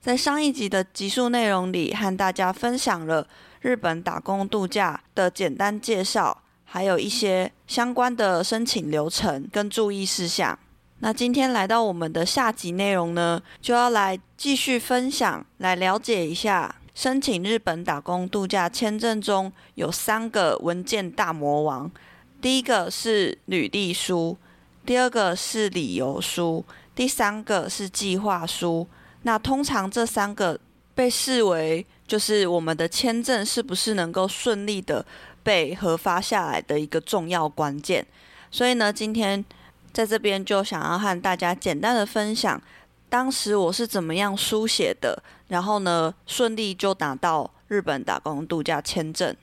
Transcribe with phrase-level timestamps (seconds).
[0.00, 3.28] 在上一集的集数内容里，和大家分享了
[3.60, 10.58] 日本打工度假的简单介绍，还有一些相关的申请流程跟注意事项。
[11.00, 21.90] 那今天来到我们的下集内容呢，就要来继续分享，来了解一下申请日本打工度假签证中有三个文件大魔王。
[22.40, 24.38] 第一个是履历书，
[24.86, 26.64] 第二个是理由书。
[26.94, 28.86] 第三个是计划书，
[29.22, 30.58] 那通常这三个
[30.94, 35.04] 被视为就是我们的签证是不是能够顺利的
[35.42, 38.06] 被核发下来的一个重要关键。
[38.50, 39.44] 所以呢，今天
[39.92, 42.60] 在这边就想要和大家简单的分享，
[43.08, 49.36] 当时我是怎么样书写的，然后呢，顺利就拿到日本打工度假签证。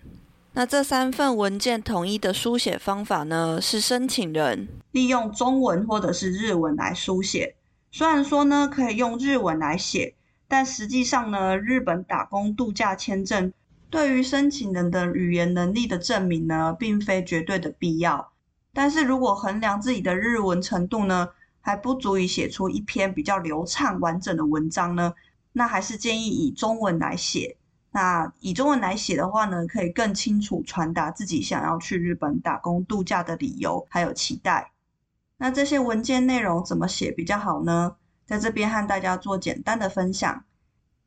[0.53, 7.56] 那这三份文件统一的书写方法呢，是申请人利用中文或者是日文来书写。
[7.91, 10.13] 虽然说呢，可以用日文来写，
[10.47, 13.51] 但实际上呢，日本打工度假签证
[13.89, 18.31] 对于申请人的语言能力的证明呢，并非绝对的必要。
[18.73, 21.29] 但是如果衡量自己的日文程度呢，
[21.61, 25.13] 还不足以写出一篇比较流畅完整的文章呢，
[25.53, 27.57] 那还是建议以中文来写。
[27.91, 34.71] 那以中文来写的话呢，可以更清楚传达自己想要去日本打工度假的理由还有期待。
[35.37, 37.95] 那这些文件内容怎么写比较好呢？
[38.25, 40.43] 在这边和大家做简单的分享。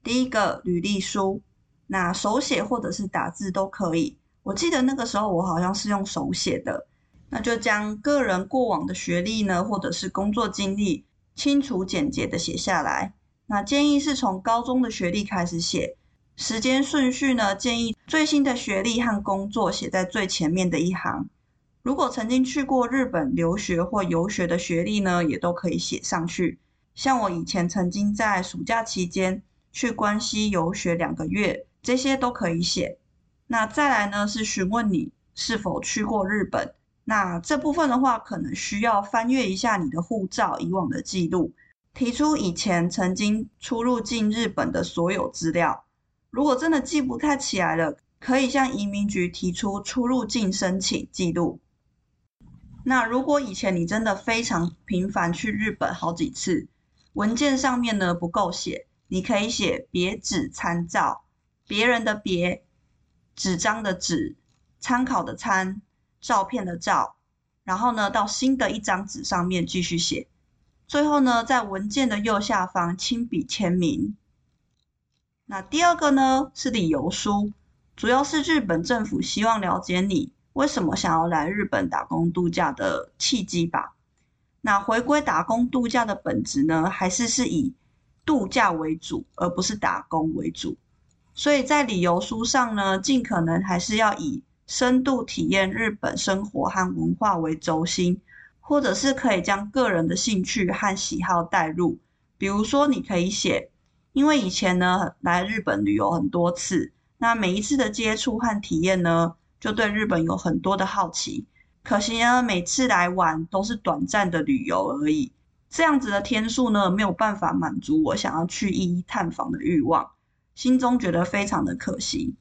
[0.03, 1.43] 第一个，履历书，
[1.89, 4.17] 那手写或者是打字都可以。
[4.43, 6.87] 我记得那个时候我好像是用手写的，
[7.29, 13.13] 那就将个人过往的学历呢，或者是工作经历，清楚简洁的写下来。
[13.47, 15.97] 那建议是从高中的学历开始写。
[16.37, 21.29] 时间顺序呢，建议最新的学历和工作写在最前面的一行。
[21.83, 26.59] 如果曾经去过日本留学或游学的学历呢，也都可以写上去。
[26.95, 29.43] 像我以前曾经在暑假期间
[29.73, 32.99] 去关西游学两个月，这些都可以写。
[33.47, 36.75] 那再来呢，是询问你是否去过日本。
[37.05, 41.51] 那这部分的话，可能需要翻阅一下你的护照以往的记录，
[41.95, 45.85] 提出以前曾经出入境日本的所有资料。
[46.29, 51.59] 如果真的记不太起来了，可以向移民局提出出入境申请记录。
[52.91, 56.67] 那如果以前你真的非常频繁去日本好几次，
[57.13, 61.23] 文件上面呢不够写，你可以写别纸参照，
[61.69, 62.65] 别人的别，
[63.37, 64.35] 纸张的纸，
[64.81, 65.81] 参考的参，
[66.21, 67.15] 照片的照，
[67.63, 70.27] 然后呢到新的一张纸上面继续写，
[70.89, 74.17] 最后呢在文件的右下方亲笔签名。
[75.47, 77.53] 那第二个呢是理由书，
[77.95, 83.95] 主要是日本政府希望了解你为什么想要来日本打工度假的契机吧。
[84.61, 87.73] 那回归打工度假的本质呢，还是是以
[88.25, 90.77] 度假为主，而不是打工为主。
[91.35, 98.21] 所以在理由书上呢，尽可能还是要以深度体验日本生活和文化为轴心，
[98.61, 101.99] 或者是可以将个人的兴趣和喜好带入。
[102.37, 103.71] 比如说，你可以写。
[104.13, 111.47] 因为以前呢，来日本旅游很多次，那每一次的接触和体验呢，就对日本有很多的好奇。
[111.83, 115.33] 可惜呢，每次来玩都是短暂的旅游而已，
[115.71, 120.11] 这样子的天数呢，没有办法满足我想要去一一探访的欲望，
[120.55, 122.35] 心中觉得非常的可惜。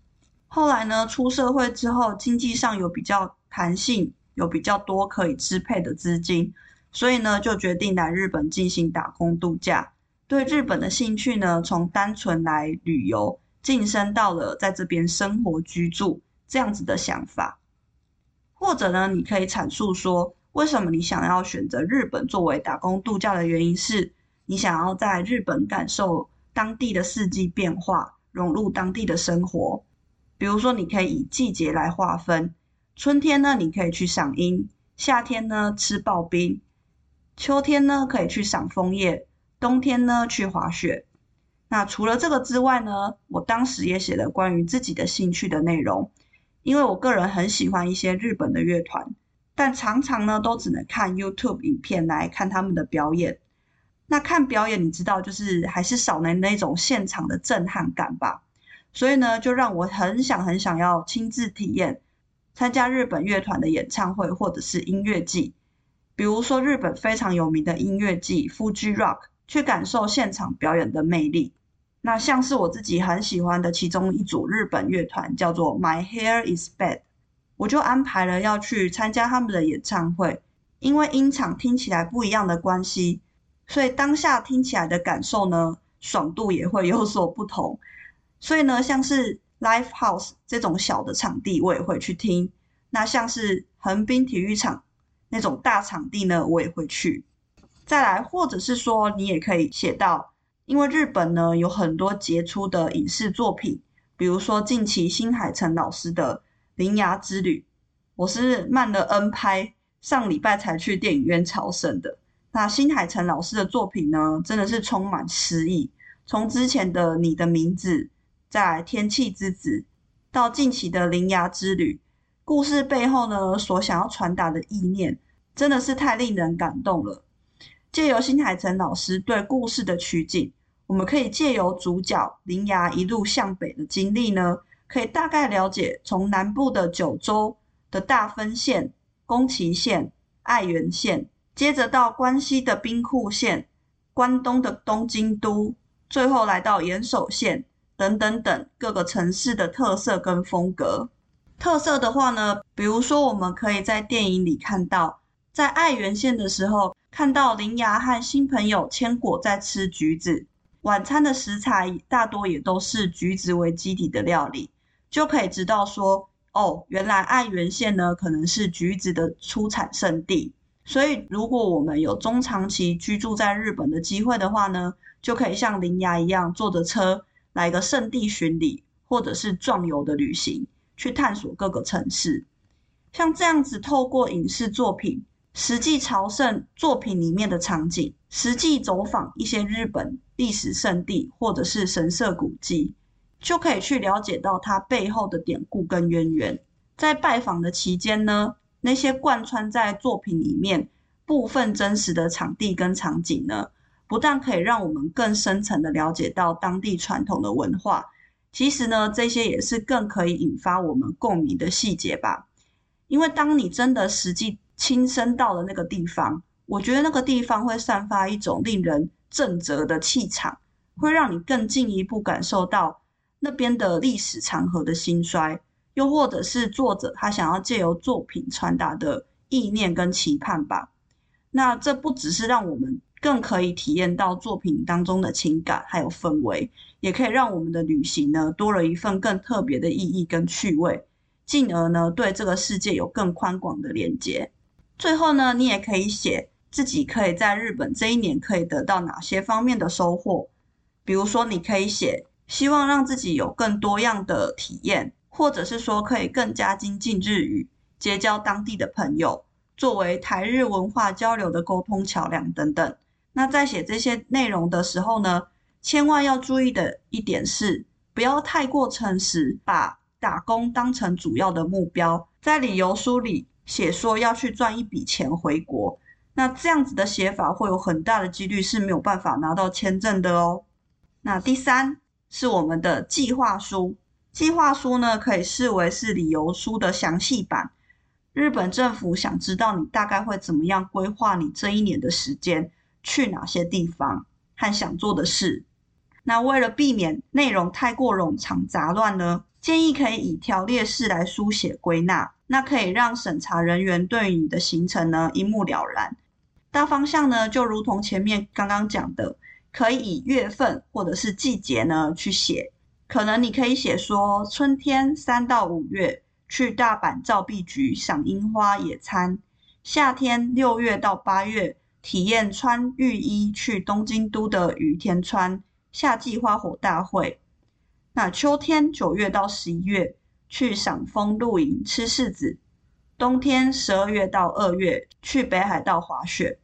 [0.47, 6.53] 后来呢，出社会之后，经济上有比较弹性，有比较多可以支配的资金，
[6.91, 9.93] 所以呢，就决定来日本进行打工度假。
[10.27, 17.59] 对日本的兴趣呢，从单纯来旅游晋升到了在这边生活居住这样子的想法，
[18.53, 24.13] 或者呢，你可以阐述说，为什么你想要选择日本作为打工度假的原因是，
[24.45, 29.85] 你想要在日本感受当地的四季变化，融入当地的生活。
[30.39, 32.55] 比如说，你可以以季节来划分，
[32.95, 34.67] 春天呢，你可以去赏樱；
[34.97, 36.61] 夏天呢，吃刨冰；
[37.37, 39.27] 秋天呢，可以去赏枫叶。
[39.59, 41.05] 冬天呢，去滑雪。
[41.67, 46.11] 那除了这个之外呢，我当时也写了关于自己的兴趣的内容，
[46.63, 49.15] 因为我个人很喜欢一些日本的乐团，
[49.55, 53.39] 但常常呢都只能看 YouTube 影片来看他们的表演。
[54.07, 58.41] 那看表演，你知道，就是还是少了那种现场的震撼感吧。
[58.91, 62.01] 所以呢，就让我很想很想要亲自体验
[62.55, 65.53] 参加日本乐团的演唱会或者是音乐祭，
[66.15, 71.53] 比如说日本非常有名的音乐祭 Fuji Rock，去感受现场表演的魅力。
[72.01, 77.01] 那像是我自己很喜欢的其中一组日本乐团叫做 My Hair Is Bad，
[77.57, 80.41] 我就安排了要去参加他们的演唱会，
[80.79, 83.19] 因为音场听起来不一样的关系。
[83.67, 87.79] 所以当下听起来的感受呢，爽度也会有所不同。
[88.39, 92.51] 所以呢，像是 Live House 这种小的场地，我也会去听。
[92.89, 94.81] 那像是横滨体育场
[95.27, 97.23] 那种大场地呢，我也会去。
[97.85, 100.31] 再来，或者是说，你也可以写到，
[100.69, 103.81] 因为日本呢有很多杰出的影视作品，
[104.15, 106.35] 比如说近期新海诚老师的
[106.75, 107.57] 《铃芽之旅》，
[108.15, 112.19] 我是慢了 N 拍，上礼拜才去电影院朝圣的。
[112.51, 115.89] 那新海诚老师的作品呢，真的是充满诗意。
[116.27, 118.03] 从之前的《你的名字》，
[118.47, 119.79] 在《天气之子》，
[120.31, 121.95] 到近期的《铃芽之旅》，
[122.45, 125.17] 故事背后呢，所想要传达的意念，
[125.55, 127.23] 真的是太令人感动了。
[127.91, 130.51] 借由新海诚老师对故事的取景，
[130.89, 134.57] 我们可以借由主角铃芽一路向北的经历呢，
[134.87, 137.55] 可以大概了解从南部的九州
[137.91, 138.91] 的大分县、
[139.27, 141.27] 宫崎县、爱媛县。
[141.53, 143.67] 接着到关西的兵库县、
[144.15, 145.75] 关东的东京都，
[146.09, 147.63] 最后来到岩手县
[147.95, 151.07] 等等等各个城市的特色跟风格。
[151.59, 155.19] 特色的话呢，比如说我们可以在电影里看到，
[155.53, 160.47] 在爱媛县的时候，看到铃芽和新朋友千果在吃橘子，
[160.81, 164.69] 晚餐的食材大多也都是橘子为基底的料理，
[165.09, 170.53] 就可以知道说，哦，原来爱媛县呢可能是橘子的出产圣地。
[170.85, 180.65] 所以，如果我们有中长期居住在日本的机会的话呢，就可以像铃芽一样坐着车来个圣地巡礼，或者是壮游的旅行，
[180.97, 182.45] 去探索各个城市。
[183.11, 185.23] 像这样子，透过影视作品
[185.53, 192.93] 实际朝圣作品里面的场景，实际走访一些日本历史圣地或者是神社古迹，
[193.41, 196.57] 就可以去了解到它背后的典故跟渊源。
[196.95, 200.87] 在拜访的期间呢，那些贯穿在作品里面
[201.25, 203.71] 部分真实的场地跟场景呢，
[204.07, 208.05] 不但可以让我们更深层的了解到当地传统的文化，
[208.53, 212.47] 其实呢，这些也是更可以引发我们共鸣的细节吧。
[213.09, 220.59] 因为当你真的实际亲身到了那个地方，我觉得那个地方会散发一种令人正则的气场，
[220.97, 223.01] 会让你更进一步感受到
[223.39, 225.61] 那边的历史长河的兴衰。
[225.95, 230.91] 又或者是作者他想要借由作品传达的意念跟期盼吧。
[231.51, 236.71] 那这不只是让我们更可以体验到作品当中的情感还有氛围，
[237.01, 241.05] 也可以让我们的旅行呢多了一份更特别的意义跟趣味，
[241.45, 244.51] 进而呢对这个世界有更宽广的连接。
[244.97, 250.47] 最后呢，你也可以写自己可以在日本这一年可以得到哪些方面的收获，
[251.03, 255.13] 比如说你可以写希望让自己有更多样的体验。
[255.31, 259.45] 或者是说可以更加精进日语，结交当地的朋友，
[259.77, 262.95] 作为台日文化交流的沟通桥梁等等。
[263.31, 265.43] 那在写这些内容的时候呢，
[265.81, 275.97] 千万要注意的一点是，不要太过诚实，把打工当成主要的目标，在理由书里写说要去赚一笔钱回国，
[276.39, 280.63] 那这样子的写法会有很大的几率是没有办法拿到签证的哦。
[281.21, 281.97] 那第三
[282.29, 283.97] 是我们的计划书。
[284.31, 287.71] 计划书呢，可以视为是理由书的详细版。
[288.31, 292.71] 日本政府想知道你大概会怎么样规划你这一年的时间，
[293.03, 295.65] 去哪些地方和想做的事。
[296.23, 306.15] 那为了避免内容太过冗长杂乱呢，建议可以以条列式来书写归纳，那可以让审查人员对于你的行程呢一目了然。
[306.71, 309.35] 大方向呢，就如同前面刚刚讲的，
[309.71, 312.71] 可以以月份或者是季节呢去写。
[313.07, 319.37] 可能你可以写说，春天三到五月去大阪造币局赏樱花野餐；
[319.83, 327.37] 夏天六月到八月体验穿浴衣去东京都的雨田川夏季花火大会；
[328.13, 330.15] 那秋天九月到十一月
[330.47, 332.57] 去赏枫露营吃柿子；
[333.19, 336.57] 冬天十二月到二月去北海道滑雪。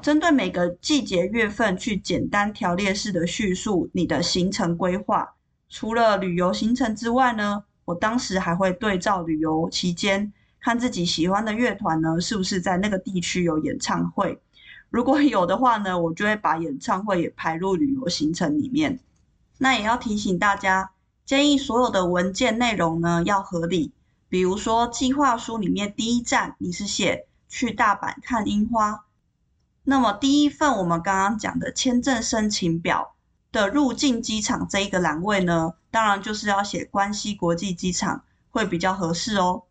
[0.00, 5.36] 针对每个季节月份去简单条列式的叙述你的行程规划。
[5.68, 14.42] 除了旅游行程之外呢，我当时还会对照旅游期间看自己喜欢的乐团呢，是不是在那个地区有演唱会。
[14.90, 18.98] 如果有的话呢，我就会把演唱会也排入旅游行程里面。
[19.58, 20.90] 那也要提醒大家，
[21.24, 23.92] 建议所有的文件内容呢要合理。
[24.32, 29.04] 比如说计划书里面第一站你是写去大阪看樱花，
[29.84, 33.12] 那么第一份我们刚刚讲的签证申请表
[33.52, 39.64] 的入境机场这一个栏位呢，当然就是要写关西国际机场会比较合适哦。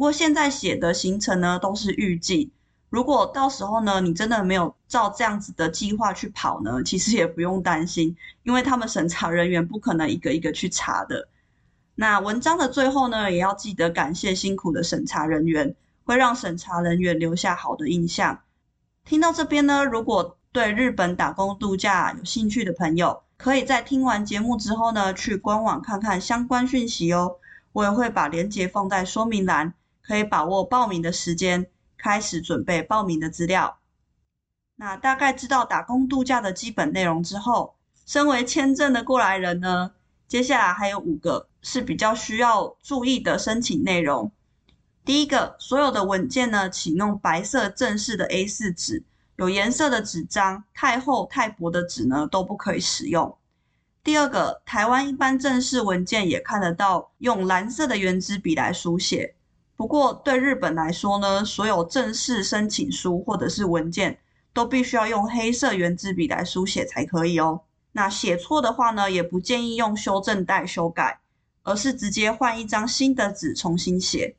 [0.00, 2.50] 不过现在写的行程呢，都是预计。
[2.88, 11.28] 如果到时候呢，你真的没有照这样子的计划去跑呢，其实也不用担心，因为他们审查人员不可能一个一个去查的。
[11.96, 15.74] 那文章的最后呢，也要记得感谢辛苦的审查人员，
[16.06, 18.40] 会让审查人员留下好的印象。
[19.04, 27.36] 听到这边呢，如果对日本打工度假有兴趣的朋友，可以在听完节目之后呢，去官网看看相关讯息哦。
[27.72, 29.74] 我也会把链接放在说明栏。
[30.10, 33.78] 可以把握报名的时间，开始准备报名的资料。
[34.74, 37.76] 那大概知道打工度假的基本内容之后，
[38.06, 39.92] 身为签证的过来人呢，
[40.26, 44.32] 接下来还有五个是比较需要注意的申请内容。
[45.04, 49.04] 第一个，所有的文件呢，请用白色正式的 A4 纸，
[49.36, 53.38] 有颜色的纸张，太厚太薄的纸呢都不可以使用。
[54.02, 59.36] 第二个，台湾一般正式文件也看得到，用蓝色的圆珠笔来书写。
[59.80, 64.18] 不过，对日本来说呢，所有正式申请书或者是文件
[64.52, 67.62] 都必须要用黑色原子笔来书写才可以哦。
[67.92, 71.20] 那写错的话呢，也不建议用修正带修改，
[71.62, 74.36] 而是直接换一张新的纸重新写。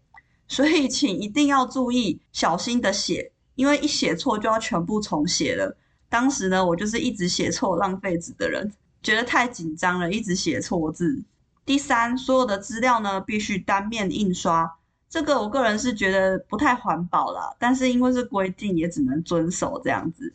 [0.47, 5.75] 所以，请一定要注意小心的写，因为一写错就要全部重写了。
[6.07, 8.71] 当时呢，我就是一直写错、浪费纸的人，
[9.01, 11.23] 觉得太紧张了，一直写错字。
[11.65, 14.77] 第三，所有的资料呢，必须单面印刷。
[15.11, 20.33] 这个我个人是觉得不太环保啦，但是因为是规定，也只能遵守这样子。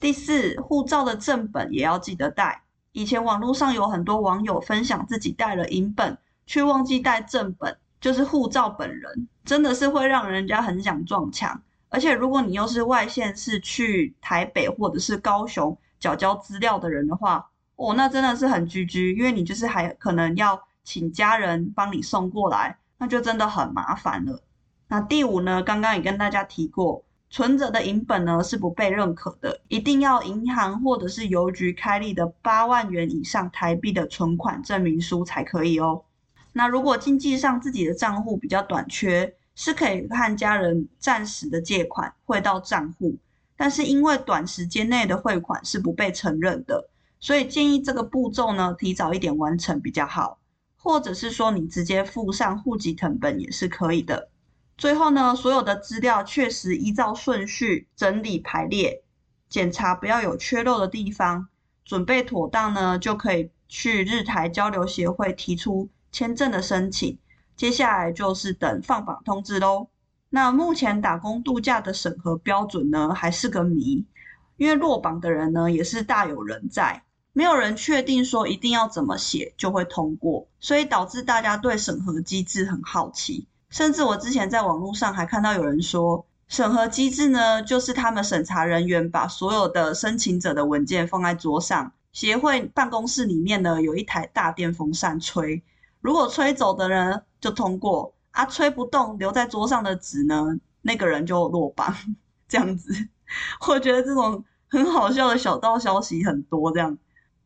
[0.00, 2.62] 第四，护照的正本也要记得带。
[2.92, 6.16] 以前网络上有很多网友分享自己带了影本，
[6.46, 11.60] 却忘记带正本，就是护照本人，真的是会让人家很想撞墙。
[11.90, 22.78] 而且如果你又是外县市去台北或者是高雄缴交资料的人的话，哦，那真的是很 GG，因为你就是还可能要请家人帮你送过来。
[23.04, 24.42] 那就真的很麻烦了。
[24.88, 36.02] 那第五呢，刚刚也跟大家提过，存折的银本呢是不被认可的，一定要银行或者是邮局开立的八万元以上台币的存款证明书才可以哦。
[36.54, 43.18] 那如果经济上自己的账户比较短缺，是可以和家人暂时的借款汇到账户，
[43.54, 46.88] 但是因为短时间内的汇款是不被承认的，
[47.20, 50.38] 所以建议这个步骤呢提早一点完成比较好。
[50.84, 54.28] 或者是说你直接附上户籍成本也是可以的。
[54.76, 59.02] 最后呢，所有的资料确实依照顺序整理排列，
[59.48, 61.48] 检查不要有缺漏的地方，
[61.86, 67.18] 准备妥当呢，就可以去日台交流协会提出签证的申请。
[67.56, 69.88] 接下来就是等放榜通知喽。
[70.28, 74.04] 那目前打工度假的审核标准呢，还是个谜，
[74.58, 77.04] 因为落榜的人呢也是大有人在。
[77.34, 83.46] 没有人确定说一定要怎么写就会通过，所以导致大家对审核机制很好奇。
[83.68, 95.60] 甚至我之前在网络上还看到有人说，审核机制呢，就是他们审查人员把所有的申请者的文件放在桌上，协会办公室里面呢有一台大电风扇吹，
[96.00, 101.92] 如果吹走的人就通过，啊吹不动留在桌上的纸呢，那个人就落榜。
[102.46, 102.94] 这样子，
[103.66, 106.96] 我觉得这种很好笑的小道消息很多，这样。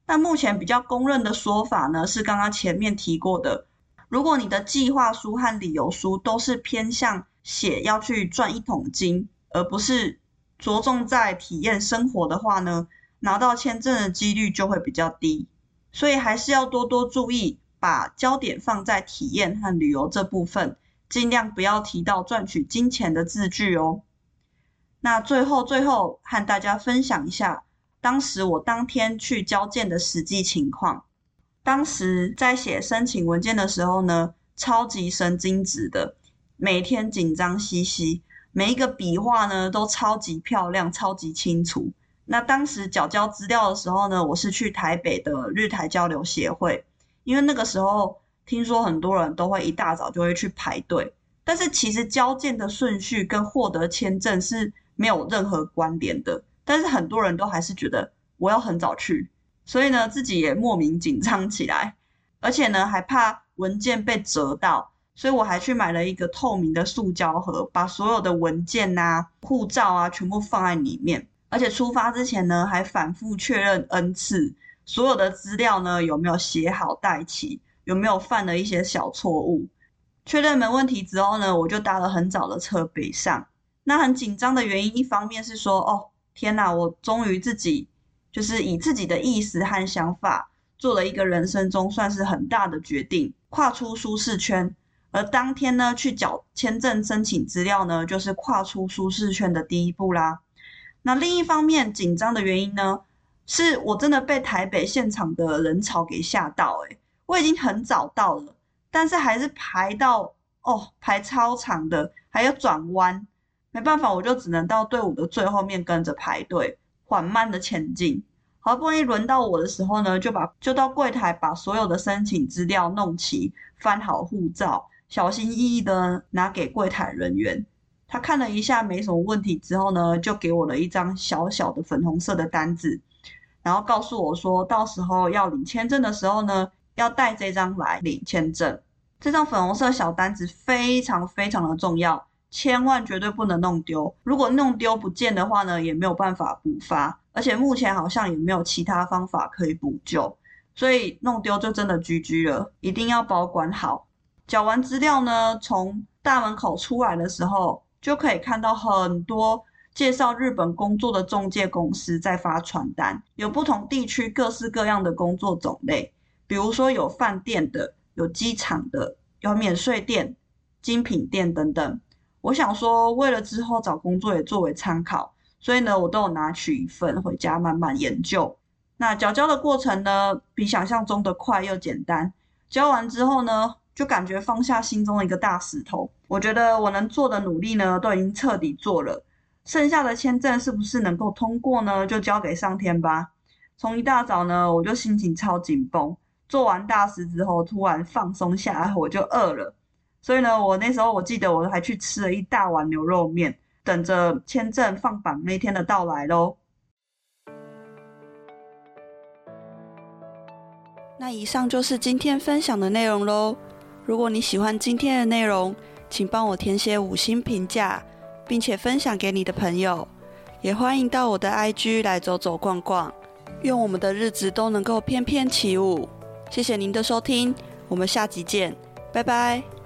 [0.09, 3.67] 但目前比较公认的说法呢，是刚刚前面提过的，
[4.09, 10.19] 如果你的计划书和理由书都是偏向写要去赚一桶金，而不是
[10.59, 12.88] 着重在体验生活的话呢，
[13.21, 15.47] 拿到签证的几率就会比较低。
[15.93, 20.79] 所以还是要多多注意，把焦点放在体验和旅游这部分，
[21.11, 24.00] 尽量不要提到赚取金钱的字句哦。
[25.03, 27.65] 那最后最后和大家分享一下。
[28.00, 31.05] 当时我当天去交件的实际情况，
[31.62, 36.14] 当时在写申请文件的时候呢，超级神经质的，
[36.57, 41.90] 每天紧张兮兮，每一个笔画呢都超级漂亮、超级清楚。
[42.25, 46.85] 那当时缴交资料的时候呢，我是去台北的日台交流协会，
[47.25, 51.12] 因为那个时候听说很多人都会一大早就会去排队，
[51.43, 56.43] 但是其实交件的顺序跟获得签证是没有任何关联的。
[56.69, 59.31] 但是很多人都还是觉得我要很早去，
[59.65, 61.97] 所以呢，自己也莫名紧张起来，
[62.41, 79.67] 而且呢，还怕文件被折到，所以我还去买了一个透明的塑胶盒，把所有的文件啊、护照啊全部放在里面，而且出发之前呢，还反复确认 N 次，所有的资料呢有没有写好带齐，有没有犯了一些小错误。
[80.27, 83.47] 确认没问题之后呢，我就搭了很早的车北上。
[83.85, 87.88] 那很紧张的原因，一方面是说，哦，天哪，我终于自己
[88.30, 94.73] 就是以自己的意思和想法做了一个人生中算是很大的决定，跨出舒适圈。
[95.11, 100.38] 而当天呢，去缴签证申请资料呢，就是跨出舒适圈的第一步啦。
[101.02, 103.00] 那另一方面紧张的原因呢，
[103.45, 108.54] 是我真的被台北现场的人潮给吓到，诶，我已经很早到了。
[108.92, 113.26] 但是还是排到哦，排超长的，还有转弯，
[113.79, 118.21] 没办法，我就只能到队伍的最后面跟着排队，缓慢的前进。
[118.59, 127.65] 好不容易轮到我的时候呢，就把就到柜台把所有的申请资料弄齐，翻好护照，小心翼翼的拿给柜台人员。
[128.09, 133.01] 他看了一下没什么问题之后呢，就给我了一张小小的粉红色的单子，
[133.63, 138.81] 然后告诉我说，到时候要领签证的时候呢，要带这张来领签证，
[139.21, 144.14] 这张粉红色小单子非常非常的重要，千万绝对不能弄丢。
[144.23, 150.37] 如果弄丢不见的话呢，也没有办法补发，而且目前好像也没有其他方法可以补救，
[150.75, 154.07] 所以弄丢就真的 GG 了，一定要保管好。
[154.47, 159.62] 缴完资料呢，从大门口出来的时候，就可以看到很多
[159.95, 166.12] 介绍日本工作的中介公司在发传单，有不同地区各式各样的工作种类。
[166.47, 170.35] 比如说有饭店的，有机场的，有免税店、
[170.81, 172.00] 精品店等等。
[172.40, 178.57] 我想说，为了之后找工作也作为参考，所以呢，我都有拿取一份回家慢慢研究。
[178.97, 182.33] 那缴交的过程呢，比想象中的快又简单。
[182.68, 186.11] 交完之后呢，就感觉放下心中的一个大石头。
[186.27, 189.24] 我觉得我能做的努力呢，都已经彻底做了。
[189.64, 192.07] 剩下的签证是不是能够通过呢？
[192.07, 193.29] 就交给上天吧。
[193.77, 196.16] 从一大早呢，我就心情超紧绷。
[196.48, 199.74] 做完大事之后，突然放松下来，我就饿了。
[200.29, 206.55] 所以呢，我那时候我记得我还去吃了一大碗牛肉面，等着签证放榜那天的到来喽。
[211.19, 213.57] 那以上就是今天分享的内容喽。
[214.05, 215.75] 如果你喜欢今天的内容，
[216.11, 218.05] 请帮我填写五星评价，
[218.47, 220.07] 并且分享给你的朋友。
[220.61, 223.11] 也欢迎到我的 IG 来走走逛逛。
[223.62, 226.07] 愿我们的日子都能够翩翩起舞。
[226.51, 227.55] 谢谢您的收听，
[227.88, 228.77] 我们下集见，
[229.11, 229.78] 拜拜。